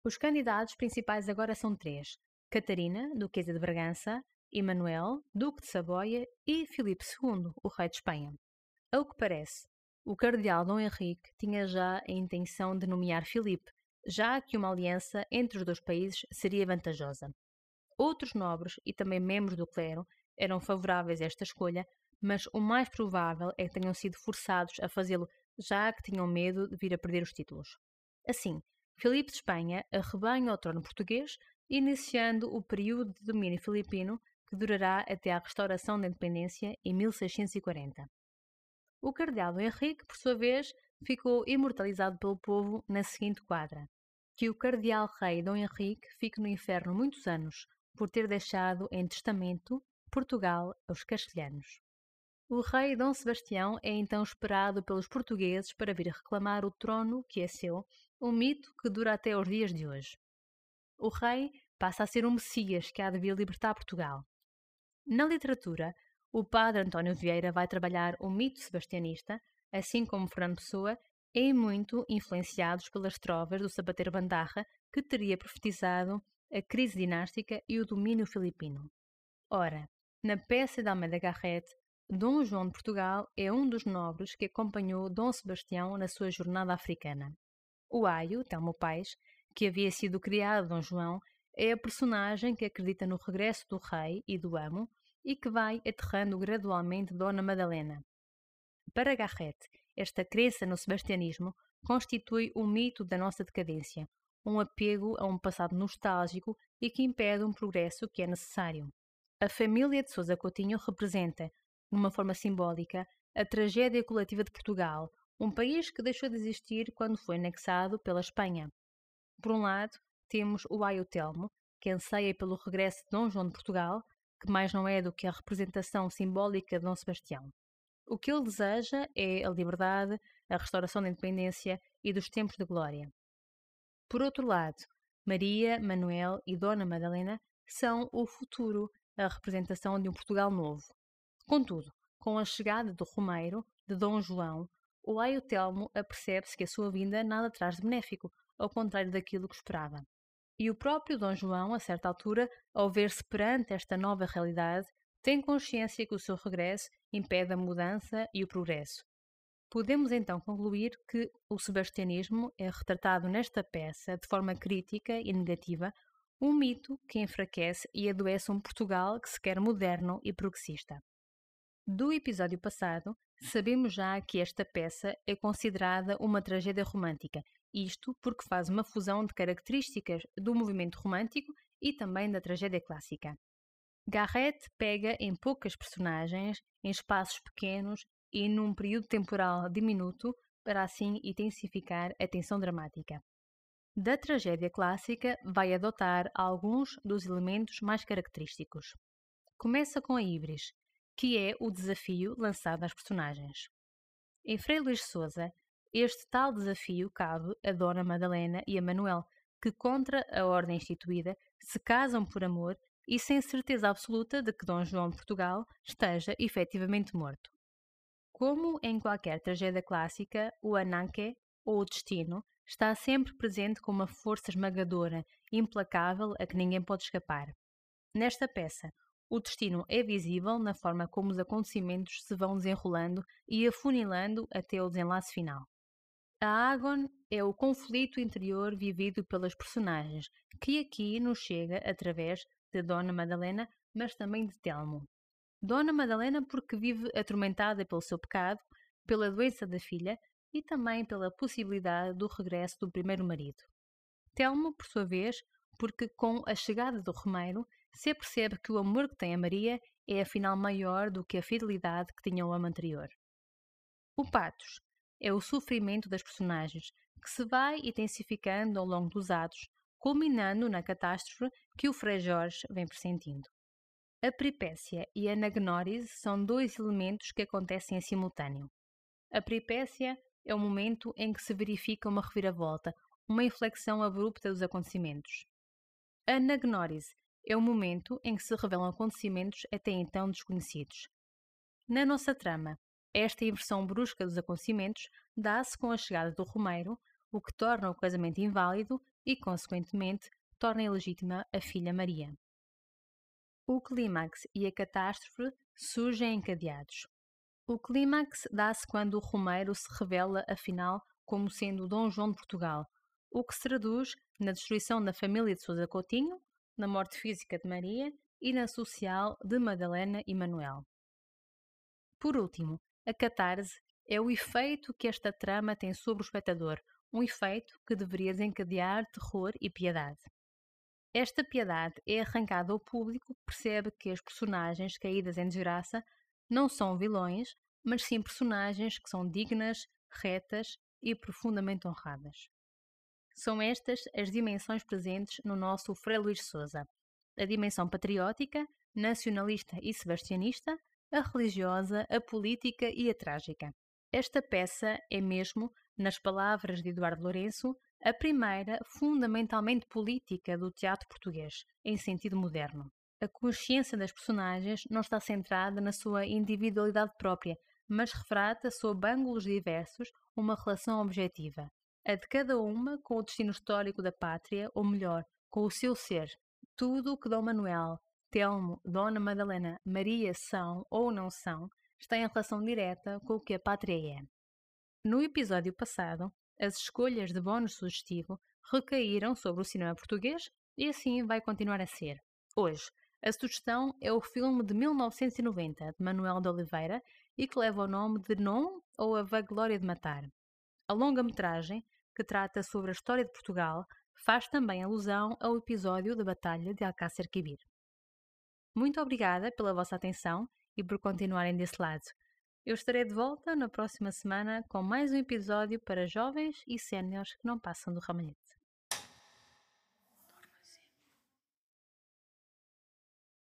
Os 0.09 0.17
candidatos 0.17 0.73
principais 0.73 1.29
agora 1.29 1.53
são 1.53 1.75
três: 1.75 2.17
Catarina, 2.49 3.11
Duquesa 3.15 3.53
de 3.53 3.59
Bragança, 3.59 4.25
Emanuel, 4.51 5.23
Duque 5.35 5.61
de 5.61 5.67
Saboia 5.67 6.25
e 6.47 6.65
Filipe 6.65 7.05
II, 7.05 7.51
o 7.61 7.67
rei 7.67 7.87
de 7.87 7.97
Espanha. 7.97 8.33
Ao 8.91 9.07
que 9.07 9.15
parece, 9.15 9.67
o 10.03 10.15
cardeal 10.15 10.65
Dom 10.65 10.79
Henrique 10.79 11.29
tinha 11.37 11.67
já 11.67 11.99
a 11.99 12.11
intenção 12.11 12.75
de 12.75 12.87
nomear 12.87 13.23
Filipe, 13.23 13.71
já 14.03 14.41
que 14.41 14.57
uma 14.57 14.71
aliança 14.71 15.27
entre 15.31 15.59
os 15.59 15.63
dois 15.63 15.79
países 15.79 16.25
seria 16.31 16.65
vantajosa. 16.65 17.31
Outros 17.95 18.33
nobres 18.33 18.79
e 18.83 18.91
também 18.91 19.19
membros 19.19 19.57
do 19.57 19.67
clero 19.67 20.07
eram 20.35 20.59
favoráveis 20.59 21.21
a 21.21 21.25
esta 21.25 21.43
escolha, 21.43 21.85
mas 22.19 22.47
o 22.51 22.59
mais 22.59 22.89
provável 22.89 23.51
é 23.59 23.67
que 23.67 23.79
tenham 23.79 23.93
sido 23.93 24.17
forçados 24.17 24.73
a 24.81 24.89
fazê-lo, 24.89 25.29
já 25.55 25.93
que 25.93 26.01
tinham 26.01 26.25
medo 26.25 26.67
de 26.67 26.75
vir 26.77 26.95
a 26.95 26.97
perder 26.97 27.21
os 27.21 27.31
títulos. 27.31 27.77
Assim, 28.27 28.59
Filipe 28.99 29.31
de 29.31 29.37
Espanha 29.37 29.85
arrebanha 29.93 30.51
o 30.51 30.57
trono 30.57 30.81
português, 30.81 31.37
iniciando 31.69 32.53
o 32.53 32.61
período 32.61 33.13
de 33.13 33.25
domínio 33.25 33.57
filipino 33.61 34.21
que 34.45 34.57
durará 34.57 35.05
até 35.07 35.31
à 35.31 35.39
restauração 35.39 35.97
da 35.97 36.07
independência 36.07 36.77
em 36.83 36.93
1640. 36.93 38.09
O 39.01 39.13
cardeal 39.13 39.57
Henrique, 39.57 40.05
por 40.05 40.17
sua 40.17 40.35
vez, 40.35 40.73
ficou 41.05 41.45
imortalizado 41.47 42.17
pelo 42.17 42.35
povo 42.35 42.83
na 42.89 43.01
seguinte 43.01 43.41
quadra: 43.43 43.89
que 44.35 44.49
o 44.49 44.55
cardeal 44.55 45.09
rei 45.21 45.41
Dom 45.41 45.55
Henrique 45.55 46.09
fique 46.19 46.41
no 46.41 46.47
inferno 46.47 46.93
muitos 46.93 47.25
anos, 47.25 47.67
por 47.95 48.09
ter 48.09 48.27
deixado 48.27 48.89
em 48.91 49.07
testamento 49.07 49.81
Portugal 50.11 50.75
aos 50.89 51.05
castelhanos. 51.05 51.79
O 52.49 52.59
rei 52.59 52.97
Dom 52.97 53.13
Sebastião 53.13 53.79
é 53.81 53.91
então 53.91 54.23
esperado 54.23 54.83
pelos 54.83 55.07
portugueses 55.07 55.71
para 55.71 55.93
vir 55.93 56.07
reclamar 56.07 56.65
o 56.65 56.71
trono 56.71 57.23
que 57.29 57.39
é 57.39 57.47
seu, 57.47 57.85
um 58.21 58.31
mito 58.31 58.73
que 58.81 58.89
dura 58.89 59.13
até 59.13 59.37
os 59.37 59.47
dias 59.47 59.73
de 59.73 59.87
hoje. 59.87 60.17
O 60.97 61.09
rei 61.09 61.51
passa 61.77 62.03
a 62.03 62.07
ser 62.07 62.25
um 62.25 62.31
Messias 62.31 62.91
que 62.91 63.01
há 63.01 63.09
de 63.09 63.19
vir 63.19 63.35
libertar 63.35 63.73
Portugal. 63.73 64.25
Na 65.07 65.25
literatura, 65.25 65.93
o 66.31 66.43
padre 66.43 66.81
António 66.81 67.15
Vieira 67.15 67.51
vai 67.51 67.67
trabalhar 67.67 68.15
o 68.19 68.29
mito 68.29 68.59
sebastianista, 68.59 69.41
assim 69.71 70.05
como 70.05 70.27
Fernando 70.27 70.57
Pessoa, 70.57 70.97
em 71.33 71.53
muito 71.53 72.05
influenciados 72.09 72.89
pelas 72.89 73.17
trovas 73.17 73.61
do 73.61 73.69
sapateiro 73.69 74.11
Bandarra, 74.11 74.65
que 74.91 75.01
teria 75.01 75.37
profetizado 75.37 76.21
a 76.51 76.61
crise 76.61 76.97
dinástica 76.97 77.61
e 77.67 77.79
o 77.79 77.85
domínio 77.85 78.25
filipino. 78.25 78.91
Ora, 79.49 79.87
na 80.23 80.35
peça 80.35 80.83
de 80.83 80.89
Almeida 80.89 81.19
Garrett, 81.19 81.67
Dom 82.09 82.43
João 82.43 82.65
de 82.65 82.73
Portugal 82.73 83.27
é 83.37 83.51
um 83.51 83.69
dos 83.69 83.85
nobres 83.85 84.35
que 84.35 84.45
acompanhou 84.45 85.09
Dom 85.09 85.31
Sebastião 85.31 85.97
na 85.97 86.07
sua 86.07 86.29
jornada 86.29 86.73
africana. 86.73 87.33
O 87.89 88.05
Aio, 88.05 88.43
Telmo 88.43 88.73
Pais, 88.73 89.17
que 89.55 89.67
havia 89.67 89.89
sido 89.89 90.19
criado 90.19 90.67
Dom 90.67 90.81
João, 90.81 91.19
é 91.57 91.71
a 91.71 91.77
personagem 91.77 92.55
que 92.55 92.65
acredita 92.65 93.07
no 93.07 93.17
regresso 93.17 93.65
do 93.67 93.77
rei 93.77 94.23
e 94.27 94.37
do 94.37 94.55
amo 94.55 94.87
e 95.25 95.35
que 95.35 95.49
vai 95.49 95.81
aterrando 95.85 96.37
gradualmente 96.37 97.13
Dona 97.13 97.41
Madalena. 97.41 98.03
Para 98.93 99.15
Garrett, 99.15 99.57
esta 99.97 100.23
crença 100.23 100.65
no 100.65 100.77
sebastianismo 100.77 101.53
constitui 101.85 102.51
o 102.55 102.65
mito 102.65 103.03
da 103.03 103.17
nossa 103.17 103.43
decadência, 103.43 104.07
um 104.45 104.59
apego 104.59 105.15
a 105.19 105.25
um 105.25 105.37
passado 105.37 105.75
nostálgico 105.75 106.57
e 106.79 106.89
que 106.89 107.03
impede 107.03 107.43
um 107.43 107.51
progresso 107.51 108.07
que 108.07 108.21
é 108.21 108.27
necessário. 108.27 108.87
A 109.41 109.49
família 109.49 110.03
de 110.03 110.11
Sousa 110.11 110.37
Coutinho 110.37 110.77
representa, 110.77 111.51
numa 111.91 112.11
forma 112.11 112.33
simbólica, 112.33 113.07
a 113.35 113.45
tragédia 113.45 114.03
coletiva 114.03 114.43
de 114.43 114.51
Portugal, 114.51 115.11
um 115.39 115.49
país 115.49 115.89
que 115.89 116.03
deixou 116.03 116.27
de 116.27 116.35
existir 116.35 116.91
quando 116.93 117.17
foi 117.17 117.37
anexado 117.37 117.97
pela 117.97 118.19
Espanha. 118.19 118.69
Por 119.41 119.53
um 119.53 119.61
lado, 119.61 119.97
temos 120.27 120.63
o 120.69 120.83
Aio 120.83 121.05
Telmo, 121.05 121.49
que 121.79 121.89
anseia 121.89 122.35
pelo 122.35 122.55
regresso 122.55 123.03
de 123.05 123.09
Dom 123.11 123.29
João 123.29 123.45
de 123.47 123.53
Portugal, 123.53 124.03
que 124.41 124.51
mais 124.51 124.73
não 124.73 124.85
é 124.85 125.01
do 125.01 125.13
que 125.13 125.25
a 125.25 125.31
representação 125.31 126.09
simbólica 126.09 126.77
de 126.77 126.83
Dom 126.83 126.95
Sebastião. 126.95 127.49
O 128.05 128.17
que 128.17 128.29
ele 128.29 128.43
deseja 128.43 129.07
é 129.15 129.45
a 129.45 129.49
liberdade, 129.49 130.19
a 130.49 130.57
restauração 130.57 131.01
da 131.01 131.07
independência 131.07 131.79
e 132.03 132.11
dos 132.11 132.29
tempos 132.29 132.57
de 132.57 132.65
glória. 132.65 133.09
Por 134.09 134.21
outro 134.21 134.45
lado, 134.45 134.83
Maria, 135.25 135.79
Manuel 135.79 136.41
e 136.45 136.57
Dona 136.57 136.85
Madalena 136.85 137.39
são 137.65 138.09
o 138.11 138.25
futuro, 138.25 138.91
a 139.15 139.27
representação 139.27 140.01
de 140.01 140.09
um 140.09 140.13
Portugal 140.13 140.51
novo. 140.51 140.83
Contudo, 141.45 141.93
com 142.17 142.37
a 142.37 142.43
chegada 142.43 142.93
do 142.93 143.05
Romeiro, 143.05 143.65
de 143.87 143.95
Dom 143.95 144.19
João, 144.19 144.67
o 145.03 145.19
Aio 145.19 145.41
Telmo 145.41 145.89
apercebe-se 145.93 146.55
que 146.55 146.63
a 146.63 146.67
sua 146.67 146.91
vinda 146.91 147.23
nada 147.23 147.49
traz 147.49 147.77
de 147.77 147.81
benéfico, 147.81 148.31
ao 148.57 148.69
contrário 148.69 149.11
daquilo 149.11 149.47
que 149.47 149.55
esperava. 149.55 150.05
E 150.59 150.69
o 150.69 150.75
próprio 150.75 151.17
Dom 151.17 151.35
João, 151.35 151.73
a 151.73 151.79
certa 151.79 152.07
altura, 152.07 152.49
ao 152.73 152.91
ver-se 152.91 153.23
perante 153.23 153.73
esta 153.73 153.95
nova 153.95 154.25
realidade, 154.25 154.87
tem 155.21 155.41
consciência 155.41 156.05
que 156.05 156.15
o 156.15 156.19
seu 156.19 156.35
regresso 156.35 156.89
impede 157.11 157.53
a 157.53 157.57
mudança 157.57 158.27
e 158.33 158.43
o 158.43 158.47
progresso. 158.47 159.03
Podemos 159.69 160.11
então 160.11 160.39
concluir 160.39 160.91
que 161.07 161.31
o 161.49 161.59
sebastianismo 161.59 162.51
é 162.57 162.69
retratado 162.69 163.29
nesta 163.29 163.63
peça 163.63 164.17
de 164.17 164.27
forma 164.27 164.55
crítica 164.55 165.19
e 165.19 165.31
negativa, 165.31 165.93
um 166.41 166.53
mito 166.53 166.99
que 167.07 167.19
enfraquece 167.19 167.87
e 167.93 168.09
adoece 168.09 168.51
um 168.51 168.59
Portugal 168.59 169.19
que 169.19 169.29
se 169.29 169.39
quer 169.39 169.59
moderno 169.59 170.19
e 170.23 170.33
progressista. 170.33 171.01
Do 171.85 172.11
episódio 172.11 172.57
passado, 172.57 173.15
sabemos 173.41 173.93
já 173.93 174.19
que 174.21 174.39
esta 174.39 174.65
peça 174.65 175.15
é 175.27 175.35
considerada 175.35 176.17
uma 176.19 176.41
tragédia 176.41 176.83
romântica 176.83 177.41
isto 177.73 178.15
porque 178.21 178.45
faz 178.47 178.67
uma 178.67 178.83
fusão 178.83 179.25
de 179.25 179.33
características 179.33 180.23
do 180.35 180.55
movimento 180.55 180.99
romântico 180.99 181.53
e 181.81 181.93
também 181.93 182.31
da 182.31 182.41
tragédia 182.41 182.81
clássica. 182.81 183.35
Garrett 184.07 184.57
pega 184.77 185.15
em 185.19 185.35
poucas 185.35 185.75
personagens, 185.75 186.57
em 186.83 186.89
espaços 186.89 187.39
pequenos 187.41 188.05
e 188.33 188.49
num 188.49 188.73
período 188.73 189.07
temporal 189.07 189.69
diminuto 189.69 190.35
para 190.63 190.83
assim 190.83 191.19
intensificar 191.23 192.11
a 192.19 192.27
tensão 192.27 192.59
dramática. 192.59 193.21
Da 193.95 194.17
tragédia 194.17 194.69
clássica 194.69 195.37
vai 195.45 195.73
adotar 195.73 196.25
alguns 196.33 196.89
dos 197.03 197.25
elementos 197.25 197.77
mais 197.81 198.03
característicos. 198.03 198.95
Começa 199.57 200.01
com 200.01 200.15
a 200.15 200.23
Ibris, 200.23 200.71
que 201.19 201.37
é 201.37 201.53
o 201.59 201.69
desafio 201.69 202.33
lançado 202.37 202.85
às 202.85 202.93
personagens. 202.93 203.67
Em 204.45 204.57
Frei 204.57 204.79
Luís 204.79 205.03
Souza, 205.03 205.51
Este 205.91 206.25
tal 206.29 206.53
desafio 206.53 207.11
cabe 207.11 207.53
a 207.61 207.73
Dona 207.73 208.05
Madalena 208.05 208.63
e 208.65 208.77
a 208.77 208.81
Manuel, 208.81 209.25
que, 209.61 209.69
contra 209.69 210.25
a 210.31 210.45
ordem 210.45 210.77
instituída, 210.77 211.35
se 211.59 211.77
casam 211.77 212.25
por 212.25 212.41
amor 212.41 212.77
e 213.05 213.19
sem 213.19 213.41
certeza 213.41 213.89
absoluta 213.89 214.41
de 214.41 214.53
que 214.53 214.65
Dom 214.65 214.85
João 214.85 215.09
de 215.09 215.17
Portugal 215.17 215.65
esteja 215.85 216.33
efetivamente 216.39 217.13
morto. 217.13 217.49
Como 218.31 218.79
em 218.81 218.97
qualquer 218.97 219.41
tragédia 219.41 219.83
clássica, 219.83 220.53
o 220.61 220.77
Ananke, 220.77 221.35
ou 221.65 221.81
o 221.81 221.85
destino, 221.85 222.45
está 222.65 222.95
sempre 222.95 223.35
presente 223.35 223.81
com 223.81 223.91
uma 223.91 224.07
força 224.07 224.51
esmagadora, 224.51 225.25
implacável, 225.51 226.33
a 226.39 226.47
que 226.47 226.55
ninguém 226.55 226.81
pode 226.81 227.03
escapar. 227.03 227.47
Nesta 228.15 228.47
peça, 228.47 228.89
o 229.29 229.39
destino 229.39 229.85
é 229.87 230.01
visível 230.01 230.57
na 230.57 230.73
forma 230.73 231.07
como 231.07 231.29
os 231.29 231.37
acontecimentos 231.37 232.23
se 232.23 232.35
vão 232.35 232.57
desenrolando 232.57 233.23
e 233.47 233.67
afunilando 233.67 234.47
até 234.51 234.81
o 234.81 234.89
desenlace 234.89 235.33
final. 235.33 235.67
A 236.41 236.71
Agon 236.71 237.07
é 237.29 237.43
o 237.43 237.53
conflito 237.53 238.19
interior 238.19 238.75
vivido 238.75 239.23
pelas 239.23 239.53
personagens, 239.53 240.29
que 240.59 240.79
aqui 240.79 241.19
nos 241.19 241.37
chega 241.37 241.77
através 241.77 242.43
de 242.73 242.81
Dona 242.81 243.13
Madalena, 243.13 243.69
mas 243.93 244.15
também 244.15 244.47
de 244.47 244.57
Telmo. 244.59 245.07
Dona 245.61 245.91
Madalena 245.91 246.41
porque 246.41 246.77
vive 246.77 247.11
atormentada 247.13 247.85
pelo 247.85 248.01
seu 248.01 248.17
pecado, 248.17 248.59
pela 249.05 249.29
doença 249.29 249.67
da 249.67 249.79
filha 249.79 250.17
e 250.53 250.63
também 250.63 251.05
pela 251.05 251.29
possibilidade 251.29 252.17
do 252.17 252.27
regresso 252.27 252.77
do 252.79 252.91
primeiro 252.91 253.23
marido. 253.23 253.61
Telmo, 254.33 254.73
por 254.73 254.85
sua 254.85 255.05
vez, 255.05 255.41
porque 255.77 256.07
com 256.07 256.41
a 256.47 256.55
chegada 256.55 257.01
do 257.01 257.11
Romeiro 257.11 257.67
se 257.97 258.11
apercebe 258.11 258.59
que 258.59 258.71
o 258.71 258.77
amor 258.77 259.09
que 259.09 259.15
tem 259.15 259.33
a 259.33 259.37
Maria 259.37 259.79
é 260.07 260.21
afinal 260.21 260.55
maior 260.55 261.11
do 261.11 261.23
que 261.23 261.37
a 261.37 261.43
fidelidade 261.43 262.13
que 262.13 262.29
tinha 262.29 262.45
o 262.45 262.53
amo 262.53 262.67
anterior. 262.67 263.07
O 264.15 264.29
Patos 264.29 264.81
é 265.21 265.33
o 265.33 265.41
sofrimento 265.41 266.09
das 266.09 266.23
personagens, 266.23 266.91
que 267.21 267.29
se 267.29 267.45
vai 267.45 267.79
intensificando 267.83 268.79
ao 268.79 268.85
longo 268.85 269.09
dos 269.09 269.29
atos, 269.29 269.67
culminando 269.97 270.69
na 270.69 270.81
catástrofe 270.81 271.53
que 271.77 271.89
o 271.89 271.93
Frei 271.93 272.19
Jorge 272.19 272.65
vem 272.69 272.87
pressentindo. 272.87 273.47
A 274.21 274.31
peripécia 274.31 275.07
e 275.15 275.29
a 275.29 275.33
anagnórise 275.33 276.07
são 276.07 276.43
dois 276.43 276.77
elementos 276.77 277.31
que 277.31 277.41
acontecem 277.41 277.97
em 277.97 278.01
simultâneo. 278.01 278.69
A 279.31 279.41
peripécia 279.41 280.17
é 280.45 280.55
o 280.55 280.59
momento 280.59 281.13
em 281.15 281.31
que 281.31 281.41
se 281.41 281.53
verifica 281.53 282.09
uma 282.09 282.21
reviravolta, 282.21 282.93
uma 283.27 283.43
inflexão 283.43 284.01
abrupta 284.01 284.49
dos 284.49 284.61
acontecimentos. 284.61 285.45
A 286.27 286.33
anagnórise 286.33 287.15
é 287.45 287.55
o 287.55 287.61
momento 287.61 288.19
em 288.23 288.35
que 288.35 288.43
se 288.43 288.55
revelam 288.55 288.89
acontecimentos 288.89 289.65
até 289.73 289.91
então 289.91 290.29
desconhecidos. 290.29 291.09
Na 291.87 292.05
nossa 292.05 292.35
trama, 292.35 292.79
esta 293.13 293.43
inversão 293.43 293.85
brusca 293.85 294.25
dos 294.25 294.37
acontecimentos 294.37 295.09
dá-se 295.35 295.77
com 295.77 295.91
a 295.91 295.97
chegada 295.97 296.31
do 296.31 296.43
Romeiro, 296.43 296.99
o 297.31 297.41
que 297.41 297.53
torna 297.53 297.89
o 297.89 297.95
casamento 297.95 298.39
inválido 298.39 299.01
e, 299.25 299.35
consequentemente, 299.35 300.29
torna 300.59 300.83
ilegítima 300.83 301.45
a 301.51 301.59
filha 301.59 301.93
Maria. 301.93 302.33
O 303.65 303.81
clímax 303.81 304.47
e 304.53 304.65
a 304.65 304.71
catástrofe 304.71 305.51
surgem 305.75 306.35
encadeados. 306.35 307.07
O 307.67 307.77
clímax 307.77 308.47
dá-se 308.51 308.85
quando 308.87 309.13
o 309.13 309.19
Romeiro 309.19 309.73
se 309.75 309.87
revela, 309.99 310.43
afinal, 310.47 311.01
como 311.23 311.49
sendo 311.49 311.87
Dom 311.87 312.09
João 312.09 312.31
de 312.31 312.35
Portugal, 312.35 312.87
o 313.31 313.43
que 313.43 313.53
se 313.53 313.61
traduz 313.61 314.15
na 314.39 314.51
destruição 314.51 315.03
da 315.03 315.13
família 315.13 315.53
de 315.53 315.61
Sousa 315.61 315.87
Coutinho, 315.87 316.41
na 316.79 316.87
morte 316.87 317.19
física 317.19 317.59
de 317.59 317.67
Maria 317.67 318.09
e 318.41 318.53
na 318.53 318.65
social 318.65 319.37
de 319.43 319.59
Madalena 319.59 320.23
e 320.25 320.33
Manuel. 320.33 320.87
Por 322.17 322.37
último, 322.37 322.79
a 323.05 323.13
catarse 323.13 323.81
é 324.07 324.19
o 324.21 324.31
efeito 324.31 324.93
que 324.93 325.09
esta 325.09 325.33
trama 325.33 325.75
tem 325.75 325.93
sobre 325.93 326.23
o 326.23 326.25
espectador, 326.25 326.79
um 327.11 327.21
efeito 327.21 327.77
que 327.85 327.97
deveria 327.97 328.33
desencadear 328.33 329.05
terror 329.11 329.51
e 329.59 329.69
piedade. 329.69 330.19
Esta 331.13 331.43
piedade 331.43 331.95
é 332.07 332.21
arrancada 332.21 332.71
ao 332.71 332.79
público 332.79 333.33
que 333.33 333.45
percebe 333.45 333.91
que 333.91 334.09
as 334.09 334.21
personagens 334.21 334.97
caídas 334.97 335.37
em 335.37 335.47
desgraça 335.49 336.01
não 336.49 336.69
são 336.69 336.97
vilões, 336.97 337.57
mas 337.83 338.03
sim 338.03 338.21
personagens 338.21 338.97
que 338.97 339.09
são 339.09 339.29
dignas, 339.29 339.85
retas 340.09 340.77
e 341.03 341.13
profundamente 341.13 341.87
honradas. 341.87 342.47
São 343.41 343.61
estas 343.61 344.01
as 344.13 344.29
dimensões 344.29 344.83
presentes 344.83 345.39
no 345.45 345.55
nosso 345.55 345.95
Frei 345.95 346.17
Luís 346.17 346.45
Souza: 346.45 346.85
a 347.37 347.45
dimensão 347.45 347.87
patriótica, 347.87 348.67
nacionalista 348.93 349.77
e 349.81 349.93
sebastianista, 349.93 350.77
a 351.09 351.21
religiosa, 351.21 352.05
a 352.09 352.19
política 352.19 352.91
e 352.93 353.09
a 353.09 353.15
trágica. 353.15 353.73
Esta 354.11 354.41
peça 354.41 354.99
é 355.09 355.21
mesmo, 355.21 355.71
nas 355.97 356.19
palavras 356.19 356.83
de 356.83 356.89
Eduardo 356.89 357.23
Lourenço, 357.23 357.73
a 358.03 358.13
primeira 358.13 358.77
fundamentalmente 358.85 359.87
política 359.87 360.57
do 360.57 360.69
teatro 360.69 361.07
português, 361.07 361.63
em 361.85 361.95
sentido 361.95 362.35
moderno. 362.35 362.91
A 363.21 363.27
consciência 363.29 363.97
das 363.97 364.11
personagens 364.11 364.81
não 364.89 364.99
está 364.99 365.17
centrada 365.17 365.79
na 365.79 365.93
sua 365.93 366.25
individualidade 366.25 367.13
própria, 367.17 367.55
mas 367.87 368.11
refrata 368.11 368.69
sob 368.69 369.07
ângulos 369.07 369.45
diversos 369.45 370.09
uma 370.35 370.55
relação 370.55 370.99
objetiva, 370.99 371.71
a 372.09 372.15
de 372.15 372.27
cada 372.27 372.59
uma 372.59 372.97
com 373.03 373.17
o 373.17 373.21
destino 373.21 373.51
histórico 373.51 374.01
da 374.01 374.11
pátria, 374.11 374.67
ou 374.73 374.83
melhor, 374.83 375.23
com 375.47 375.63
o 375.63 375.69
seu 375.69 375.93
ser. 375.93 376.27
Tudo 376.75 377.13
o 377.13 377.17
que 377.19 377.29
Dom 377.29 377.43
Manuel, 377.43 377.99
Telmo, 378.31 378.81
Dona 378.83 379.19
Madalena, 379.19 379.79
Maria 379.85 380.33
são 380.33 380.83
ou 380.89 381.11
não 381.11 381.29
são, 381.29 381.69
está 381.99 382.17
em 382.17 382.27
relação 382.27 382.63
direta 382.63 383.19
com 383.27 383.35
o 383.35 383.39
que 383.39 383.53
a 383.53 383.59
pátria 383.59 384.17
é. 384.17 384.23
No 385.05 385.21
episódio 385.21 385.71
passado, 385.71 386.33
as 386.59 386.77
escolhas 386.77 387.31
de 387.31 387.39
bónus 387.39 387.75
sugestivo 387.75 388.39
recaíram 388.73 389.35
sobre 389.35 389.61
o 389.61 389.65
cinema 389.65 389.93
português 389.93 390.49
e 390.75 390.89
assim 390.89 391.23
vai 391.27 391.39
continuar 391.39 391.79
a 391.79 391.85
ser. 391.85 392.17
Hoje, 392.55 392.89
a 393.23 393.31
sugestão 393.31 393.93
é 394.01 394.11
o 394.11 394.19
filme 394.19 394.65
de 394.65 394.73
1990 394.73 395.85
de 395.85 396.03
Manuel 396.03 396.41
de 396.41 396.49
Oliveira 396.49 397.03
e 397.37 397.47
que 397.47 397.59
leva 397.59 397.83
o 397.83 397.87
nome 397.87 398.19
de 398.23 398.35
Non 398.35 398.79
ou 398.97 399.15
A 399.15 399.21
Vaglória 399.21 399.77
de 399.77 399.85
Matar. 399.85 400.23
A 400.87 400.93
longa-metragem, 400.93 401.85
que 402.19 402.23
trata 402.25 402.61
sobre 402.61 402.91
a 402.91 402.97
história 402.99 403.23
de 403.23 403.31
Portugal, 403.31 403.87
faz 404.25 404.45
também 404.49 404.83
alusão 404.83 405.37
ao 405.39 405.55
episódio 405.55 406.17
da 406.17 406.25
Batalha 406.25 406.73
de 406.73 406.83
Alcácer 406.83 407.29
Quibir. 407.29 407.59
Muito 408.75 408.99
obrigada 408.99 409.49
pela 409.49 409.73
vossa 409.73 409.95
atenção 409.95 410.45
e 410.75 410.83
por 410.83 410.99
continuarem 410.99 411.55
desse 411.55 411.81
lado. 411.81 412.03
Eu 412.65 412.73
estarei 412.73 413.05
de 413.05 413.13
volta 413.13 413.55
na 413.55 413.69
próxima 413.69 414.11
semana 414.11 414.65
com 414.67 414.83
mais 414.83 415.13
um 415.13 415.15
episódio 415.15 415.79
para 415.79 416.07
jovens 416.07 416.61
e 416.67 416.77
séniores 416.77 417.33
que 417.37 417.47
não 417.47 417.57
passam 417.57 417.93
do 417.93 418.01
ramalhete. 418.01 418.38